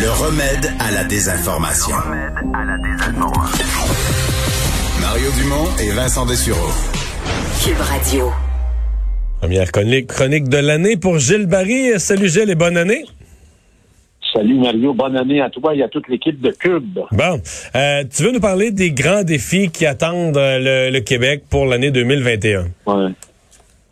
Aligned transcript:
Le 0.00 0.10
remède 0.10 0.72
à 0.78 0.92
la 0.92 1.02
désinformation. 1.02 1.96
Mario 5.00 5.28
Dumont 5.36 5.66
et 5.82 5.90
Vincent 5.90 6.24
Dessureau. 6.24 6.70
Cube 7.64 7.80
Radio. 7.80 8.30
Première 9.40 9.72
chronique, 9.72 10.06
chronique 10.06 10.48
de 10.48 10.58
l'année 10.58 10.96
pour 10.96 11.18
Gilles 11.18 11.46
Barry. 11.46 11.98
Salut 11.98 12.28
Gilles 12.28 12.50
et 12.50 12.54
bonne 12.54 12.76
année. 12.76 13.06
Salut 14.32 14.60
Mario, 14.60 14.94
bonne 14.94 15.16
année 15.16 15.40
à 15.40 15.50
toi 15.50 15.74
et 15.74 15.82
à 15.82 15.88
toute 15.88 16.06
l'équipe 16.08 16.40
de 16.40 16.52
Cube. 16.52 17.00
Bon, 17.10 17.40
euh, 17.74 18.04
tu 18.08 18.22
veux 18.22 18.30
nous 18.30 18.40
parler 18.40 18.70
des 18.70 18.92
grands 18.92 19.24
défis 19.24 19.68
qui 19.68 19.84
attendent 19.84 20.36
euh, 20.36 20.90
le, 20.92 21.00
Québec 21.00 21.42
pour 21.50 21.66
l'année 21.66 21.90
2021? 21.90 22.66
Ouais. 22.86 23.10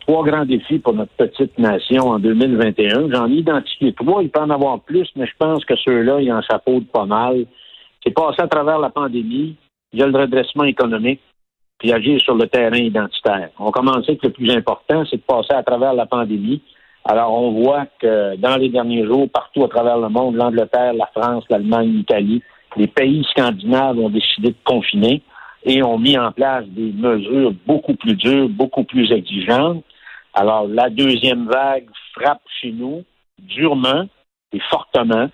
Trois 0.07 0.23
grands 0.23 0.45
défis 0.45 0.79
pour 0.79 0.93
notre 0.93 1.11
petite 1.17 1.59
nation 1.59 2.07
en 2.07 2.19
2021. 2.19 3.11
J'en 3.11 3.29
ai 3.29 3.35
identifié 3.35 3.91
trois, 3.91 4.23
il 4.23 4.29
peut 4.29 4.39
en 4.39 4.49
avoir 4.49 4.79
plus, 4.79 5.05
mais 5.17 5.25
je 5.25 5.33
pense 5.37 5.65
que 5.65 5.75
ceux-là, 5.75 6.21
ils 6.21 6.31
en 6.31 6.41
chapeautent 6.41 6.89
pas 6.93 7.05
mal. 7.05 7.45
C'est 8.01 8.13
passé 8.13 8.41
à 8.41 8.47
travers 8.47 8.79
la 8.79 8.89
pandémie, 8.89 9.57
il 9.91 9.99
y 9.99 10.03
a 10.03 10.07
le 10.07 10.17
redressement 10.17 10.63
économique, 10.63 11.19
puis 11.77 11.91
agir 11.91 12.21
sur 12.21 12.35
le 12.35 12.47
terrain 12.47 12.77
identitaire. 12.77 13.49
On 13.59 13.69
commence 13.69 14.07
avec 14.07 14.23
le 14.23 14.29
plus 14.29 14.49
important, 14.51 15.03
c'est 15.09 15.17
de 15.17 15.23
passer 15.23 15.53
à 15.53 15.63
travers 15.63 15.93
la 15.93 16.05
pandémie. 16.05 16.61
Alors, 17.03 17.33
on 17.33 17.61
voit 17.61 17.85
que 17.99 18.37
dans 18.37 18.55
les 18.55 18.69
derniers 18.69 19.05
jours, 19.05 19.27
partout 19.29 19.65
à 19.65 19.67
travers 19.67 19.97
le 19.97 20.07
monde, 20.07 20.35
l'Angleterre, 20.35 20.93
la 20.93 21.07
France, 21.07 21.43
l'Allemagne, 21.49 21.89
l'Italie, 21.89 22.41
les 22.77 22.87
pays 22.87 23.25
scandinaves 23.31 23.99
ont 23.99 24.09
décidé 24.09 24.49
de 24.51 24.63
confiner 24.63 25.21
et 25.65 25.83
ont 25.83 25.99
mis 25.99 26.17
en 26.17 26.31
place 26.31 26.63
des 26.67 26.93
mesures 26.93 27.51
beaucoup 27.65 27.95
plus 27.95 28.15
dures, 28.15 28.47
beaucoup 28.47 28.85
plus 28.85 29.11
exigeantes. 29.11 29.83
Alors, 30.39 30.67
la 30.67 30.91
deuxième 30.91 31.47
vague 31.47 31.87
frappe 32.13 32.43
chez 32.61 32.71
nous 32.71 33.03
durement 33.39 34.05
et 34.53 34.59
fortement. 34.69 35.29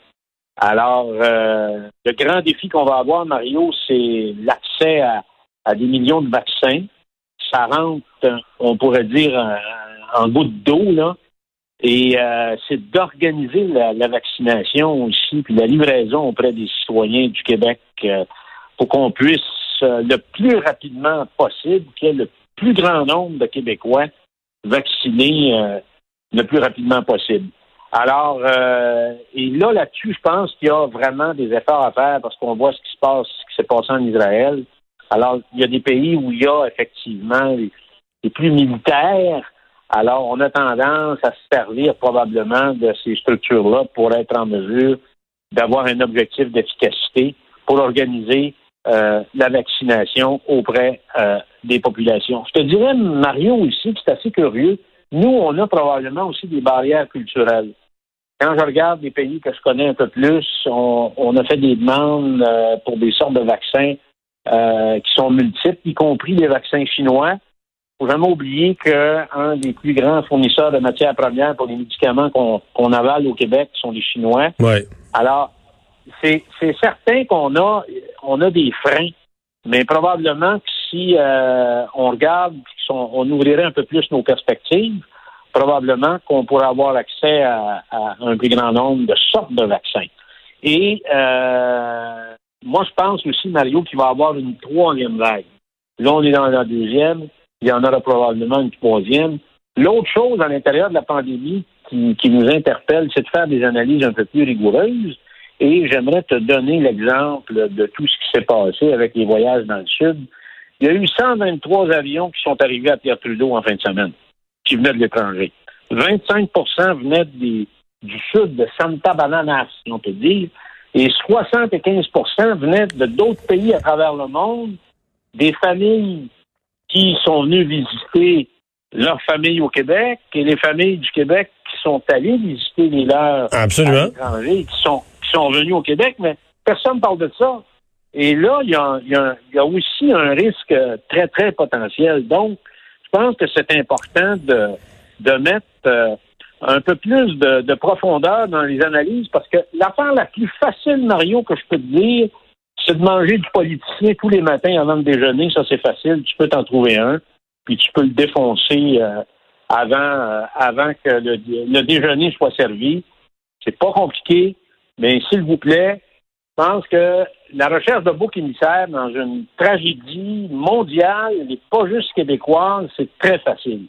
Alors, 0.56 1.10
euh, 1.12 1.90
le 2.06 2.12
grand 2.14 2.40
défi 2.40 2.70
qu'on 2.70 2.86
va 2.86 3.00
avoir, 3.00 3.26
Mario, 3.26 3.70
c'est 3.86 4.34
l'accès 4.40 5.02
à, 5.02 5.76
des 5.76 5.88
millions 5.88 6.22
de 6.22 6.30
vaccins. 6.30 6.86
Ça 7.52 7.66
rentre, 7.66 8.06
on 8.60 8.78
pourrait 8.78 9.04
dire, 9.04 9.38
en, 10.16 10.30
goutte 10.30 10.64
d'eau, 10.64 10.94
là. 10.94 11.18
Et 11.82 12.18
euh, 12.18 12.56
c'est 12.70 12.78
d'organiser 12.78 13.68
la, 13.68 14.08
vaccination 14.08 15.04
aussi, 15.04 15.42
puis 15.42 15.54
la 15.54 15.66
livraison 15.66 16.30
auprès 16.30 16.54
des 16.54 16.70
citoyens 16.80 17.28
du 17.28 17.44
Québec 17.44 17.82
euh, 18.06 18.24
pour 18.78 18.88
qu'on 18.88 19.12
puisse 19.12 19.42
le 19.82 20.16
plus 20.16 20.56
rapidement 20.60 21.28
possible, 21.36 21.92
qu'il 21.98 22.08
y 22.08 22.12
ait 22.12 22.14
le 22.14 22.30
plus 22.56 22.74
grand 22.74 23.06
nombre 23.06 23.38
de 23.38 23.48
Québécois 23.48 24.06
vaccinés 24.64 25.82
le 26.32 26.44
plus 26.44 26.60
rapidement 26.60 27.04
possible. 27.04 27.50
Alors, 27.92 28.42
et 28.42 29.50
là, 29.52 29.72
là-dessus, 29.72 30.14
je 30.14 30.22
pense 30.22 30.54
qu'il 30.56 30.70
y 30.70 30.72
a 30.72 30.88
vraiment 30.88 31.34
des 31.34 31.54
efforts 31.54 31.86
à 31.86 31.92
faire 31.92 32.22
parce 32.22 32.36
qu'on 32.38 32.56
voit 32.56 32.72
ce 32.74 32.82
qui 32.82 32.92
se 32.92 33.00
passe, 33.00 33.28
ce 33.28 33.50
qui 33.50 33.56
s'est 33.58 33.68
passé 33.68 33.92
en 33.92 34.06
Israël. 34.06 34.64
Alors, 35.10 35.40
il 35.54 35.60
y 35.60 35.64
a 35.64 35.68
des 35.68 35.80
pays 35.80 36.16
où 36.16 36.32
il 36.32 36.42
y 36.42 36.48
a 36.48 36.66
effectivement 36.66 37.56
les 38.24 38.30
plus 38.30 38.52
militaires, 38.52 39.44
alors, 39.96 40.28
on 40.28 40.40
a 40.40 40.50
tendance 40.50 41.20
à 41.22 41.32
se 41.32 41.38
servir 41.52 41.94
probablement 41.96 42.74
de 42.74 42.92
ces 43.04 43.16
structures-là 43.16 43.86
pour 43.94 44.12
être 44.12 44.36
en 44.36 44.48
mesure 44.48 44.98
d'avoir 45.52 45.86
un 45.86 46.00
objectif 46.02 46.52
d'efficacité 46.52 47.36
pour 47.68 47.80
organiser 47.80 48.56
euh, 48.88 49.24
la 49.34 49.50
vaccination 49.50 50.42
auprès 50.48 51.02
euh, 51.20 51.40
des 51.64 51.80
populations. 51.80 52.44
Je 52.48 52.62
te 52.62 52.66
dirais, 52.66 52.94
Mario, 52.94 53.66
ici, 53.66 53.94
c'est 54.04 54.12
assez 54.12 54.32
curieux. 54.32 54.78
Nous, 55.12 55.30
on 55.30 55.58
a 55.58 55.68
probablement 55.68 56.28
aussi 56.28 56.48
des 56.48 56.62
barrières 56.62 57.08
culturelles. 57.08 57.74
Quand 58.40 58.58
je 58.58 58.66
regarde 58.66 59.02
les 59.02 59.12
pays 59.12 59.40
que 59.40 59.54
je 59.54 59.62
connais 59.62 59.88
un 59.88 59.94
peu 59.94 60.08
plus, 60.08 60.46
on, 60.66 61.38
a 61.38 61.44
fait 61.46 61.58
des 61.58 61.76
demandes 61.76 62.42
euh, 62.42 62.78
pour 62.84 62.98
des 62.98 63.12
sortes 63.12 63.34
de 63.34 63.42
vaccins 63.42 63.96
qui 64.46 65.14
sont 65.16 65.30
multiples, 65.30 65.80
y 65.86 65.94
compris 65.94 66.36
les 66.36 66.48
vaccins 66.48 66.84
chinois 66.86 67.38
faut 68.04 68.10
jamais 68.10 68.28
oublier 68.28 68.76
qu'un 68.76 69.58
des 69.58 69.74
plus 69.74 69.94
grands 69.94 70.24
fournisseurs 70.24 70.72
de 70.72 70.80
matières 70.80 71.16
premières 71.16 71.56
pour 71.56 71.68
les 71.68 71.76
médicaments 71.76 72.30
qu'on 72.30 72.92
avale 72.92 73.28
au 73.28 73.34
Québec 73.34 73.70
sont 73.74 73.92
les 73.92 74.02
Chinois. 74.02 74.50
Ouais. 74.60 74.86
Alors, 75.14 75.54
c'est 76.22 76.76
certain 76.82 77.26
qu'on 77.26 77.56
a, 77.56 77.86
on 78.22 78.42
a 78.42 78.52
des 78.52 78.72
freins, 78.84 79.10
mais 79.66 79.86
probablement 79.86 80.60
que 80.60 80.70
si 80.90 81.16
euh, 81.18 81.86
on 81.96 82.12
regarde, 82.12 82.56
on, 82.90 83.30
ouvrirait 83.32 83.64
un 83.64 83.72
peu 83.72 83.84
plus 83.84 84.10
nos 84.12 84.24
perspectives, 84.24 85.04
probablement 85.52 86.18
qu'on 86.26 86.46
pourrait 86.46 86.68
avoir 86.68 86.96
accès 86.96 87.44
à, 87.44 87.84
un 88.20 88.38
plus 88.38 88.50
grand 88.50 88.72
nombre 88.72 89.08
de 89.08 89.16
sortes 89.32 89.54
de 89.54 89.66
vaccins. 89.66 90.08
Et 90.62 91.02
euh, 91.14 92.34
moi, 92.64 92.86
je 92.88 92.94
pense 92.96 93.26
aussi, 93.26 93.50
Mario, 93.50 93.84
qu'il 93.84 93.98
va 93.98 94.08
y 94.08 94.10
avoir 94.10 94.36
une 94.36 94.58
troisième 94.58 95.18
vague. 95.18 95.46
Là, 96.00 96.14
on 96.14 96.24
est 96.24 96.32
dans 96.32 96.48
la 96.48 96.64
deuxième 96.64 97.28
il 97.64 97.70
y 97.70 97.72
en 97.72 97.84
aura 97.84 98.02
probablement 98.02 98.60
une 98.60 98.72
troisième. 98.72 99.40
L'autre 99.78 100.10
chose 100.14 100.40
à 100.42 100.50
l'intérieur 100.50 100.90
de 100.90 100.96
la 100.96 101.02
pandémie 101.02 101.64
qui, 101.90 102.30
nous 102.30 102.50
interpelle, 102.50 103.10
c'est 103.14 103.22
de 103.22 103.30
faire 103.30 103.48
des 103.48 103.64
analyses 103.64 104.04
un 104.04 104.12
peu 104.12 104.26
plus 104.26 104.44
rigoureuses. 104.44 105.18
Et 105.64 105.88
j'aimerais 105.88 106.24
te 106.24 106.36
donner 106.36 106.82
l'exemple 106.82 107.70
de 107.70 107.86
tout 107.86 108.06
ce 108.06 108.14
qui 108.18 108.32
s'est 108.34 108.46
passé 108.46 108.92
avec 108.92 109.16
les 109.16 109.24
voyages 109.24 109.64
dans 109.64 109.78
le 109.78 109.88
Sud. 109.88 110.26
Il 110.82 110.88
y 110.88 110.90
a 110.90 110.94
eu 110.94 111.08
123 111.08 111.90
avions 111.94 112.32
qui 112.32 112.42
sont 112.42 112.62
arrivés 112.62 112.92
à 112.92 112.98
Pierre 112.98 113.18
Trudeau 113.18 113.56
en 113.56 113.62
fin 113.62 113.76
de 113.76 113.80
semaine, 113.80 114.12
qui 114.66 114.76
venaient 114.76 114.92
de 114.92 115.00
l'étranger. 115.00 115.54
25% 115.90 117.00
venaient 117.00 117.24
du 117.24 118.20
sud 118.34 118.58
de 118.58 118.68
Santa 118.78 119.14
Banana, 119.14 119.66
si 119.86 119.90
on 119.90 120.00
peut 120.00 120.12
dire, 120.12 120.50
et 120.94 121.08
75% 121.30 122.58
venaient 122.58 122.88
de 122.88 123.06
d'autres 123.06 123.48
pays 123.48 123.74
à 123.74 123.80
travers 123.80 124.14
le 124.16 124.28
monde, 124.28 124.76
des 125.34 125.54
familles 125.64 126.28
qui 126.90 127.16
sont 127.24 127.44
venus 127.44 127.68
visiter 127.68 128.50
leur 128.92 129.22
famille 129.22 129.62
au 129.62 129.70
Québec 129.70 130.20
et 130.34 130.44
les 130.44 130.58
familles 130.58 130.98
du 130.98 131.10
Québec 131.12 131.52
qui 131.72 131.82
sont 131.82 132.04
allées 132.12 132.38
visiter 132.38 132.90
les 132.90 133.06
leurs 133.06 133.48
Absolument. 133.54 134.10
qui 134.10 134.18
sont, 134.18 134.66
qui 134.68 134.82
sont 134.84 135.04
venus 135.50 135.74
au 135.74 135.82
Québec, 135.82 136.16
mais 136.20 136.38
personne 136.64 136.98
ne 136.98 137.02
parle 137.02 137.18
de 137.18 137.32
ça. 137.38 137.64
Et 138.14 138.36
là, 138.36 138.60
il 138.64 138.70
y, 138.70 138.76
a, 138.76 139.66
aussi 139.66 140.12
un 140.12 140.32
risque 140.32 140.74
très, 141.10 141.28
très 141.28 141.52
potentiel. 141.52 142.28
Donc, 142.28 142.60
je 143.04 143.10
pense 143.12 143.36
que 143.36 143.46
c'est 143.48 143.76
important 143.76 144.36
de, 144.38 144.72
de 145.20 145.32
mettre 145.34 145.66
euh, 145.88 146.16
un 146.62 146.80
peu 146.82 146.96
plus 146.96 147.36
de, 147.38 147.62
de, 147.62 147.74
profondeur 147.74 148.48
dans 148.48 148.62
les 148.64 148.82
analyses 148.82 149.28
parce 149.30 149.48
que 149.50 149.58
l'affaire 149.74 150.14
la 150.14 150.26
plus 150.26 150.50
facile, 150.60 151.06
Mario, 151.06 151.42
que 151.44 151.56
je 151.56 151.62
peux 151.70 151.78
te 151.78 151.82
dire, 151.82 152.30
c'est 152.86 152.98
de 152.98 153.04
manger 153.04 153.38
du 153.38 153.48
politicien 153.54 154.14
tous 154.20 154.30
les 154.30 154.42
matins 154.42 154.80
avant 154.80 154.96
le 154.96 155.04
déjeuner, 155.04 155.50
ça 155.52 155.64
c'est 155.68 155.82
facile. 155.82 156.24
Tu 156.24 156.36
peux 156.38 156.48
t'en 156.48 156.64
trouver 156.64 156.98
un, 156.98 157.20
puis 157.66 157.78
tu 157.78 157.92
peux 157.94 158.04
le 158.04 158.10
défoncer 158.10 159.00
euh, 159.02 159.24
avant, 159.70 159.96
euh, 159.96 160.42
avant 160.56 160.92
que 161.04 161.10
le, 161.10 161.82
déjeuner 161.82 162.32
soit 162.32 162.56
servi. 162.56 163.04
C'est 163.64 163.78
pas 163.78 163.92
compliqué, 163.94 164.56
mais 165.00 165.20
s'il 165.30 165.44
vous 165.44 165.58
plaît, 165.58 166.02
je 166.58 166.64
pense 166.64 166.88
que 166.88 167.24
la 167.54 167.68
recherche 167.68 168.04
de 168.04 168.12
bouc 168.12 168.38
émissaire 168.38 168.88
dans 168.88 169.10
une 169.10 169.46
tragédie 169.58 170.48
mondiale, 170.52 171.34
n'est 171.48 171.60
pas 171.70 171.88
juste 171.88 172.14
québécoise, 172.14 172.90
c'est 172.96 173.10
très 173.18 173.40
facile. 173.40 173.88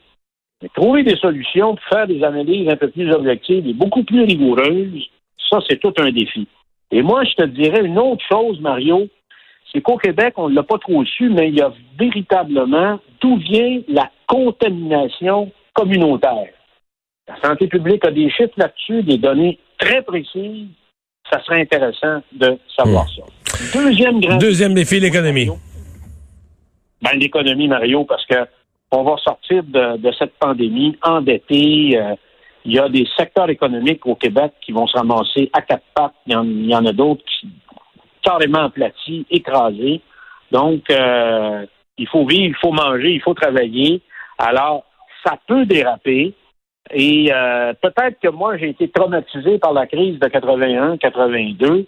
Mais 0.63 0.71
trouver 0.71 1.03
des 1.03 1.17
solutions 1.17 1.75
pour 1.75 1.85
faire 1.87 2.07
des 2.07 2.23
analyses 2.25 2.69
un 2.69 2.77
peu 2.77 2.89
plus 2.89 3.13
objectives 3.13 3.67
et 3.67 3.75
beaucoup 3.75 4.03
plus 4.03 4.23
rigoureuses, 4.23 5.11
ça, 5.51 5.59
c'est 5.69 5.79
tout 5.79 5.93
un 5.99 6.11
défi. 6.11 6.49
Et 6.91 7.03
moi, 7.03 7.25
je 7.25 7.35
te 7.35 7.45
dirais 7.45 7.85
une 7.85 7.99
autre 7.99 8.25
chose, 8.31 8.61
Mario, 8.61 9.09
c'est 9.73 9.83
qu'au 9.83 9.97
Québec, 9.97 10.35
on 10.37 10.49
ne 10.49 10.55
l'a 10.55 10.63
pas 10.63 10.79
trop 10.79 11.05
su, 11.05 11.29
mais 11.29 11.49
il 11.49 11.59
y 11.59 11.61
a 11.61 11.73
véritablement 11.99 12.99
d'où 13.21 13.37
vient 13.37 13.81
la 13.89 14.11
contamination 14.27 15.51
communautaire. 15.75 16.49
La 17.29 17.41
santé 17.43 17.67
publique 17.67 18.07
a 18.07 18.11
des 18.11 18.31
chiffres 18.31 18.55
là-dessus, 18.57 19.03
des 19.03 19.19
données 19.19 19.59
très 19.79 20.03
précises. 20.03 20.69
Ça 21.35 21.43
serait 21.43 21.63
intéressant 21.63 22.23
de 22.33 22.57
savoir 22.77 23.07
hmm. 23.07 23.23
ça. 23.49 23.81
Deuxième 23.81 24.21
grand 24.21 24.37
Deuxième 24.37 24.73
défi, 24.73 25.01
l'économie. 25.01 25.49
Ben, 27.03 27.19
l'économie, 27.19 27.67
Mario, 27.67 28.05
parce 28.05 28.25
que 28.27 28.37
on 28.93 29.03
va 29.03 29.17
sortir 29.17 29.65
de, 29.65 30.13
cette 30.17 30.35
pandémie 30.39 30.97
endetté, 31.03 31.99
euh, 31.99 32.15
il 32.65 32.75
y 32.75 32.79
a 32.79 32.89
des 32.89 33.05
secteurs 33.19 33.51
économiques 33.51 34.07
au 34.07 34.15
Québec 34.15 34.53
qui 34.65 34.71
vont 34.71 34.87
se 34.87 34.97
ramasser 34.97 35.51
à 35.53 35.63
quatre 35.63 35.83
pattes. 35.93 36.15
Il 36.29 36.35
y 36.71 36.77
en, 36.77 36.87
a 36.87 36.93
d'autres 36.93 37.25
qui 37.25 37.49
carrément 38.23 38.67
aplatis, 38.67 39.27
écrasés. 39.29 40.03
Donc, 40.53 40.89
euh, 40.91 41.67
il 41.99 42.07
faut 42.07 42.25
vivre, 42.25 42.45
il 42.45 42.57
faut 42.61 42.71
manger, 42.71 43.11
il 43.11 43.21
faut 43.21 43.35
travailler. 43.35 44.03
Alors, 44.39 44.85
ça 45.27 45.37
peut 45.49 45.67
déraper. 45.67 46.33
Et 46.91 47.33
euh, 47.33 47.73
peut-être 47.81 48.21
que 48.21 48.29
moi, 48.29 48.57
j'ai 48.59 48.71
été 48.71 48.89
traumatisé 48.89 49.59
par 49.59 49.73
la 49.73 49.87
crise 49.87 50.19
de 50.19 50.27
81-82. 50.27 51.87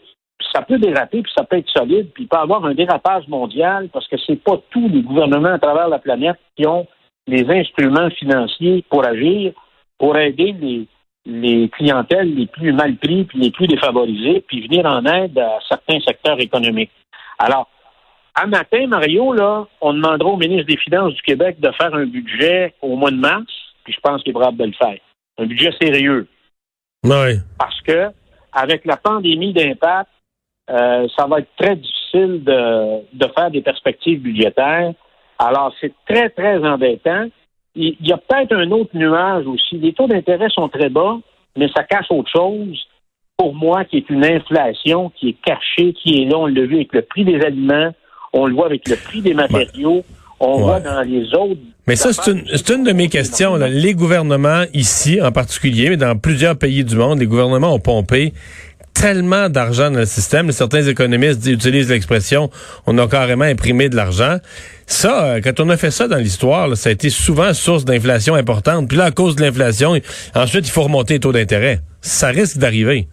Ça 0.53 0.63
peut 0.63 0.79
déraper, 0.79 1.23
puis 1.23 1.33
ça 1.37 1.45
peut 1.45 1.59
être 1.59 1.69
solide, 1.69 2.11
puis 2.15 2.25
il 2.25 2.29
peut 2.29 2.37
avoir 2.37 2.65
un 2.65 2.75
dérapage 2.75 3.29
mondial 3.29 3.89
parce 3.93 4.07
que 4.09 4.17
c'est 4.27 4.43
pas 4.43 4.59
tous 4.71 4.89
les 4.89 5.03
gouvernements 5.03 5.55
à 5.55 5.59
travers 5.59 5.89
la 5.89 5.99
planète 5.99 6.39
qui 6.57 6.67
ont 6.67 6.87
les 7.27 7.49
instruments 7.51 8.11
financiers 8.11 8.85
pour 8.89 9.05
agir 9.05 9.53
pour 9.99 10.17
aider 10.17 10.87
les 11.25 11.69
clientèles 11.71 12.35
les 12.35 12.47
plus 12.47 12.73
mal 12.73 12.97
pris 12.97 13.25
puis 13.25 13.39
les 13.39 13.51
plus 13.51 13.67
défavorisés, 13.67 14.45
puis 14.47 14.67
venir 14.67 14.87
en 14.87 15.05
aide 15.05 15.39
à 15.39 15.59
certains 15.69 16.01
secteurs 16.01 16.41
économiques. 16.41 16.93
Alors, 17.39 17.69
à 18.35 18.47
matin, 18.47 18.87
Mario, 18.87 19.33
là, 19.33 19.67
on 19.81 19.95
demandera 19.95 20.29
au 20.29 20.37
ministre 20.37 20.67
des 20.67 20.77
Finances 20.77 21.15
du 21.15 21.23
Québec 21.23 21.59
de 21.59 21.71
faire 21.73 21.95
un 21.95 22.05
budget 22.05 22.75
au 22.83 22.97
mois 22.97 23.11
de 23.11 23.17
mars, 23.17 23.47
puis 23.87 23.95
je 23.95 24.01
pense 24.01 24.21
qu'il 24.23 24.31
est 24.31 24.35
probable 24.35 24.59
de 24.59 24.65
le 24.65 24.73
faire. 24.73 24.99
Un 25.39 25.47
budget 25.47 25.71
sérieux. 25.81 26.27
Oui. 27.05 27.39
Parce 27.57 27.81
que, 27.83 28.09
avec 28.53 28.85
la 28.85 28.97
pandémie 28.97 29.53
d'impact, 29.53 30.11
euh, 30.71 31.07
ça 31.17 31.27
va 31.29 31.39
être 31.39 31.55
très 31.57 31.77
difficile 31.77 32.43
de, 32.43 33.17
de 33.17 33.33
faire 33.33 33.51
des 33.53 33.63
perspectives 33.63 34.21
budgétaires. 34.21 34.93
Alors, 35.39 35.73
c'est 35.81 35.93
très, 36.09 36.31
très 36.31 36.59
embêtant. 36.67 37.27
Il 37.77 37.95
y 38.01 38.13
a 38.13 38.17
peut-être 38.17 38.57
un 38.57 38.71
autre 38.73 38.91
nuage 38.95 39.47
aussi. 39.47 39.77
Les 39.79 39.93
taux 39.93 40.09
d'intérêt 40.09 40.49
sont 40.49 40.69
très 40.69 40.89
bas, 40.89 41.19
mais 41.57 41.69
ça 41.77 41.85
cache 41.85 42.07
autre 42.11 42.31
chose. 42.35 42.89
Pour 43.37 43.55
moi, 43.55 43.85
qui 43.85 43.99
est 43.99 44.11
une 44.11 44.25
inflation 44.25 45.11
qui 45.11 45.29
est 45.29 45.37
cachée, 45.45 45.93
qui 45.93 46.23
est 46.23 46.25
là, 46.25 46.39
on 46.39 46.47
l'a 46.47 46.63
vu 46.63 46.77
avec 46.77 46.93
le 46.93 47.03
prix 47.03 47.25
des 47.25 47.41
aliments, 47.43 47.93
on 48.33 48.47
le 48.47 48.55
voit 48.55 48.67
avec 48.67 48.89
le 48.89 48.97
prix 48.97 49.21
des 49.21 49.35
matériaux, 49.35 50.03
on 50.41 50.57
Ouais. 50.57 50.63
voit 50.63 50.81
dans 50.81 51.01
les 51.03 51.25
autres. 51.35 51.61
Mais 51.87 51.97
ça, 51.97 52.13
c'est 52.13 52.31
une, 52.33 52.45
c'est 52.55 52.69
une 52.71 52.85
de 52.85 52.93
mes 52.93 53.09
questions. 53.09 53.57
là. 53.57 53.69
Les 53.69 53.95
gouvernements 53.95 54.65
ici, 54.75 55.21
en 55.23 55.33
particulier, 55.33 55.91
mais 55.91 55.97
dans 55.97 56.17
plusieurs 56.19 56.57
pays 56.59 56.85
du 56.85 56.97
monde, 56.97 57.21
les 57.21 57.27
gouvernements 57.27 57.73
ont 57.75 57.79
pompé 57.81 58.33
tellement 58.93 59.49
d'argent 59.51 59.91
dans 59.91 60.01
le 60.01 60.07
système. 60.07 60.51
Certains 60.53 60.83
économistes 60.87 61.47
utilisent 61.47 61.91
l'expression 61.91 62.51
on 62.87 62.97
a 62.99 63.07
carrément 63.07 63.45
imprimé 63.45 63.89
de 63.91 63.95
l'argent. 63.97 64.39
Ça, 64.87 65.25
euh, 65.25 65.41
quand 65.45 65.61
on 65.61 65.69
a 65.69 65.77
fait 65.77 65.91
ça 65.91 66.09
dans 66.09 66.17
l'histoire, 66.17 66.75
ça 66.77 66.89
a 66.89 66.93
été 66.93 67.11
souvent 67.11 67.53
source 67.53 67.85
d'inflation 67.85 68.35
importante. 68.35 68.89
Puis 68.89 68.97
là, 68.97 69.05
à 69.05 69.11
cause 69.11 69.37
de 69.37 69.43
l'inflation, 69.43 69.95
ensuite, 70.35 70.67
il 70.67 70.71
faut 70.71 70.83
remonter 70.83 71.15
les 71.15 71.21
taux 71.21 71.33
d'intérêt. 71.33 71.81
Ça 72.01 72.29
risque 72.29 72.57
d'arriver. 72.59 73.07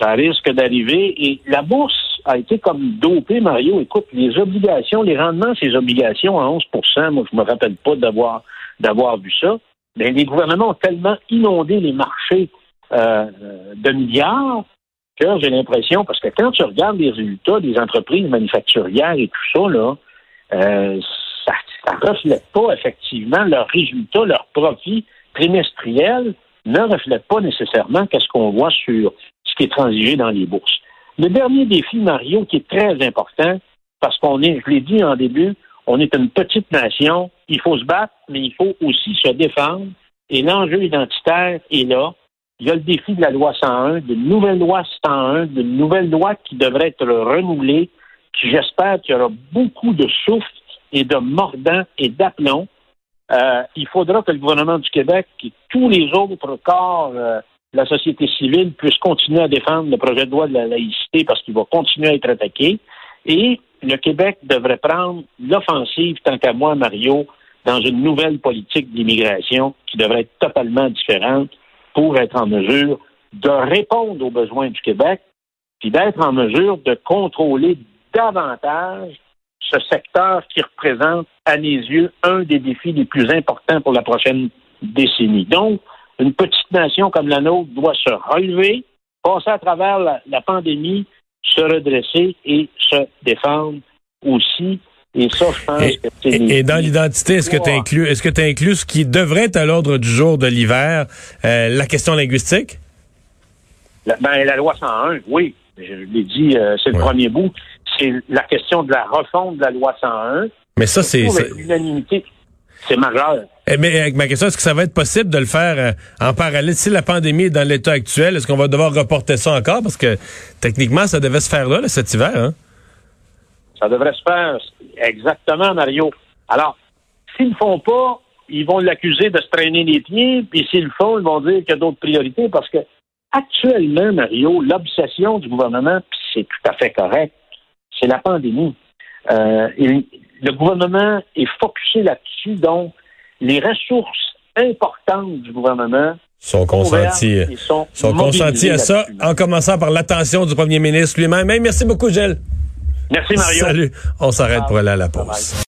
ça 0.00 0.12
risque 0.12 0.50
d'arriver. 0.54 1.14
Et 1.18 1.40
la 1.46 1.62
bourse 1.62 1.94
a 2.24 2.38
été 2.38 2.58
comme 2.58 2.98
dopée, 2.98 3.40
Mario. 3.40 3.80
Écoute, 3.80 4.06
les 4.12 4.36
obligations, 4.38 5.02
les 5.02 5.18
rendements, 5.18 5.54
ces 5.60 5.74
obligations 5.74 6.40
à 6.40 6.44
11% 6.44 7.10
moi, 7.10 7.24
je 7.30 7.36
me 7.36 7.42
rappelle 7.42 7.76
pas 7.76 7.96
d'avoir 7.96 8.42
d'avoir 8.78 9.18
vu 9.18 9.32
ça. 9.40 9.58
Mais 9.96 10.10
les 10.10 10.24
gouvernements 10.24 10.70
ont 10.70 10.74
tellement 10.74 11.16
inondé 11.28 11.80
les 11.80 11.92
marchés 11.92 12.48
euh, 12.92 13.26
de 13.74 13.92
milliards 13.92 14.64
que 15.20 15.26
j'ai 15.40 15.50
l'impression, 15.50 16.04
parce 16.04 16.18
que 16.20 16.28
quand 16.28 16.50
tu 16.52 16.62
regardes 16.62 16.98
les 16.98 17.10
résultats 17.10 17.60
des 17.60 17.78
entreprises 17.78 18.28
manufacturières 18.28 19.12
et 19.12 19.28
tout 19.28 19.60
ça, 19.60 19.68
là, 19.68 19.96
euh, 20.54 21.00
ça 21.46 21.94
ne 21.94 22.08
reflète 22.08 22.44
pas 22.52 22.72
effectivement 22.72 23.44
leurs 23.44 23.68
résultats, 23.68 24.24
leurs 24.24 24.46
profits 24.54 25.04
trimestriels 25.34 26.34
ne 26.66 26.80
reflètent 26.80 27.26
pas 27.26 27.40
nécessairement 27.40 28.06
qu'est-ce 28.06 28.28
qu'on 28.28 28.50
voit 28.50 28.70
sur 28.70 29.12
ce 29.44 29.54
qui 29.56 29.64
est 29.64 29.72
transigé 29.72 30.16
dans 30.16 30.30
les 30.30 30.46
bourses. 30.46 30.80
Le 31.18 31.28
dernier 31.28 31.66
défi, 31.66 31.98
Mario, 31.98 32.44
qui 32.44 32.56
est 32.56 32.68
très 32.68 33.04
important, 33.06 33.60
parce 34.00 34.16
qu'on 34.18 34.42
est, 34.42 34.60
je 34.64 34.70
l'ai 34.70 34.80
dit 34.80 35.02
en 35.04 35.16
début, 35.16 35.54
on 35.86 35.98
est 35.98 36.14
une 36.14 36.30
petite 36.30 36.70
nation, 36.72 37.30
il 37.48 37.60
faut 37.60 37.76
se 37.78 37.84
battre, 37.84 38.14
mais 38.28 38.40
il 38.40 38.54
faut 38.54 38.74
aussi 38.82 39.14
se 39.22 39.30
défendre. 39.32 39.86
Et 40.28 40.42
l'enjeu 40.42 40.82
identitaire 40.82 41.60
est 41.70 41.88
là. 41.88 42.14
Il 42.60 42.68
y 42.68 42.70
a 42.70 42.74
le 42.74 42.80
défi 42.80 43.14
de 43.14 43.20
la 43.20 43.30
loi 43.30 43.52
101, 43.60 44.00
d'une 44.00 44.28
nouvelle 44.28 44.58
loi 44.58 44.84
101, 45.04 45.46
d'une 45.46 45.76
nouvelle 45.76 46.10
loi 46.10 46.34
qui 46.36 46.56
devrait 46.56 46.88
être 46.88 47.06
renouvelée, 47.06 47.90
qui 48.38 48.50
j'espère 48.50 49.00
qu'il 49.00 49.14
y 49.14 49.18
aura 49.18 49.30
beaucoup 49.52 49.92
de 49.92 50.06
souffle 50.24 50.46
et 50.92 51.04
de 51.04 51.16
mordant 51.16 51.82
et 51.98 52.08
d'aplomb. 52.08 52.68
Euh, 53.32 53.62
il 53.76 53.86
faudra 53.88 54.22
que 54.22 54.32
le 54.32 54.38
gouvernement 54.38 54.78
du 54.78 54.90
Québec 54.90 55.26
et 55.42 55.52
tous 55.70 55.88
les 55.88 56.12
autres 56.12 56.56
corps 56.62 57.12
euh, 57.14 57.40
la 57.72 57.86
société 57.86 58.26
civile 58.38 58.72
puissent 58.72 58.98
continuer 58.98 59.42
à 59.42 59.48
défendre 59.48 59.90
le 59.90 59.96
projet 59.96 60.26
de 60.26 60.30
loi 60.30 60.48
de 60.48 60.54
la 60.54 60.66
laïcité 60.66 61.24
parce 61.24 61.42
qu'il 61.42 61.54
va 61.54 61.64
continuer 61.70 62.08
à 62.08 62.14
être 62.14 62.28
attaqué. 62.28 62.78
Et 63.26 63.60
le 63.82 63.96
Québec 63.96 64.38
devrait 64.42 64.78
prendre 64.78 65.22
l'offensive, 65.38 66.16
tant 66.24 66.38
qu'à 66.38 66.52
moi, 66.52 66.74
Mario, 66.74 67.26
dans 67.64 67.80
une 67.80 68.02
nouvelle 68.02 68.38
politique 68.38 68.92
d'immigration 68.92 69.74
qui 69.86 69.96
devrait 69.96 70.22
être 70.22 70.38
totalement 70.38 70.88
différente 70.90 71.50
pour 71.94 72.16
être 72.18 72.40
en 72.40 72.46
mesure 72.46 72.98
de 73.32 73.50
répondre 73.50 74.24
aux 74.24 74.30
besoins 74.30 74.70
du 74.70 74.80
Québec, 74.80 75.20
puis 75.78 75.90
d'être 75.90 76.20
en 76.24 76.32
mesure 76.32 76.78
de 76.78 76.98
contrôler 77.04 77.78
davantage 78.12 79.14
ce 79.60 79.78
secteur 79.90 80.42
qui 80.48 80.62
représente, 80.62 81.28
à 81.44 81.56
mes 81.56 81.76
yeux, 81.76 82.12
un 82.22 82.40
des 82.40 82.58
défis 82.58 82.92
les 82.92 83.04
plus 83.04 83.30
importants 83.30 83.80
pour 83.80 83.92
la 83.92 84.02
prochaine 84.02 84.48
décennie. 84.82 85.44
Donc, 85.44 85.80
une 86.20 86.32
petite 86.32 86.70
nation 86.70 87.10
comme 87.10 87.28
la 87.28 87.40
nôtre 87.40 87.70
doit 87.74 87.94
se 87.94 88.10
relever, 88.10 88.84
passer 89.22 89.50
à 89.50 89.58
travers 89.58 89.98
la, 89.98 90.20
la 90.28 90.40
pandémie, 90.40 91.06
se 91.42 91.60
redresser 91.62 92.36
et 92.44 92.68
se 92.78 92.96
défendre 93.22 93.78
aussi. 94.24 94.78
Et 95.14 95.28
ça, 95.30 95.46
je 95.50 95.64
pense 95.64 95.82
Et, 95.82 95.96
que 95.96 96.08
c'est 96.22 96.28
et- 96.30 96.58
et 96.58 96.62
dans 96.62 96.76
l'identité, 96.76 97.34
est-ce 97.34 97.50
que 97.50 97.56
tu 97.56 97.70
inclus, 97.70 98.06
est-ce 98.06 98.22
que 98.22 98.28
tu 98.28 98.40
inclus 98.42 98.76
ce 98.76 98.86
qui 98.86 99.04
devrait 99.04 99.44
être 99.46 99.56
à 99.56 99.66
l'ordre 99.66 99.98
du 99.98 100.08
jour 100.08 100.38
de 100.38 100.46
l'hiver, 100.46 101.06
euh, 101.44 101.68
la 101.68 101.86
question 101.86 102.14
linguistique? 102.14 102.78
La, 104.06 104.16
ben, 104.20 104.44
la 104.44 104.56
loi 104.56 104.74
101, 104.78 105.18
oui. 105.28 105.54
Je 105.76 105.94
l'ai 105.94 106.24
dit, 106.24 106.56
euh, 106.56 106.76
c'est 106.82 106.90
le 106.90 106.96
Ouais. 106.96 107.02
premier 107.02 107.28
bout. 107.28 107.50
C'est 107.98 108.12
la 108.28 108.42
question 108.42 108.82
de 108.82 108.92
la 108.92 109.04
refonte 109.06 109.56
de 109.56 109.62
la 109.64 109.70
loi 109.70 109.96
101. 110.00 110.48
Mais 110.78 110.86
ça, 110.86 111.02
c'est. 111.02 111.26
L'unanimité, 111.56 112.24
c'est 112.88 112.96
majeur. 112.96 113.44
Eh, 113.66 113.76
Mais 113.76 114.00
avec 114.00 114.16
ma 114.16 114.26
question, 114.26 114.48
est-ce 114.48 114.56
que 114.56 114.62
ça 114.62 114.74
va 114.74 114.84
être 114.84 114.94
possible 114.94 115.30
de 115.30 115.38
le 115.38 115.46
faire 115.46 115.76
euh, 115.78 115.92
en 116.20 116.34
parallèle? 116.34 116.74
Si 116.74 116.90
la 116.90 117.02
pandémie 117.02 117.44
est 117.44 117.50
dans 117.50 117.66
l'état 117.66 117.92
actuel, 117.92 118.36
est-ce 118.36 118.46
qu'on 118.46 118.56
va 118.56 118.68
devoir 118.68 118.94
reporter 118.94 119.36
ça 119.36 119.52
encore? 119.52 119.82
Parce 119.82 119.96
que 119.96 120.16
techniquement, 120.60 121.06
ça 121.06 121.20
devait 121.20 121.40
se 121.40 121.48
faire 121.48 121.68
là, 121.68 121.80
là, 121.80 121.88
cet 121.88 122.12
hiver. 122.12 122.32
Hein? 122.34 122.54
Ça 123.78 123.88
devrait 123.88 124.12
se 124.12 124.22
faire 124.26 124.58
exactement, 124.96 125.74
Mario. 125.74 126.10
Alors, 126.48 126.76
s'ils 127.36 127.50
le 127.50 127.54
font 127.56 127.78
pas, 127.78 128.20
ils 128.48 128.66
vont 128.66 128.78
l'accuser 128.78 129.30
de 129.30 129.40
se 129.40 129.48
traîner 129.48 129.84
les 129.84 130.00
pieds, 130.00 130.44
puis 130.50 130.66
s'ils 130.70 130.84
le 130.84 130.92
font, 130.98 131.18
ils 131.18 131.24
vont 131.24 131.40
dire 131.40 131.58
qu'il 131.60 131.70
y 131.70 131.72
a 131.72 131.76
d'autres 131.76 132.00
priorités, 132.00 132.48
parce 132.48 132.68
que 132.68 132.78
actuellement, 133.32 134.12
Mario, 134.12 134.60
l'obsession 134.60 135.38
du 135.38 135.48
gouvernement, 135.48 136.00
puis 136.10 136.20
c'est 136.34 136.44
tout 136.44 136.70
à 136.70 136.74
fait 136.74 136.90
correct, 136.90 137.32
c'est 137.98 138.08
la 138.08 138.18
pandémie. 138.18 138.74
Euh, 139.30 139.68
le 140.42 140.52
gouvernement 140.52 141.22
est 141.36 141.48
focusé 141.60 142.02
là-dessus, 142.02 142.54
donc 142.56 142.92
les 143.40 143.60
ressources 143.60 144.18
importantes 144.56 145.42
du 145.42 145.52
gouvernement 145.52 146.14
Sont 146.38 146.66
et 147.50 147.56
sont, 147.56 147.86
à 148.70 148.78
ça, 148.78 149.06
en 149.20 149.34
commençant 149.34 149.78
par 149.78 149.90
l'attention 149.90 150.46
du 150.46 150.54
premier 150.54 150.78
ministre 150.78 151.20
lui-même. 151.20 151.50
Hey, 151.50 151.60
merci 151.60 151.84
beaucoup, 151.84 152.08
Gilles. 152.08 152.38
Merci, 153.10 153.34
Mario. 153.36 153.64
Salut. 153.64 153.92
On 154.20 154.30
s'arrête 154.30 154.62
pour 154.66 154.78
aller 154.78 154.90
à 154.90 154.96
la 154.96 155.08
Bye 155.08 155.24
pause. 155.24 155.26
bye. 155.26 155.58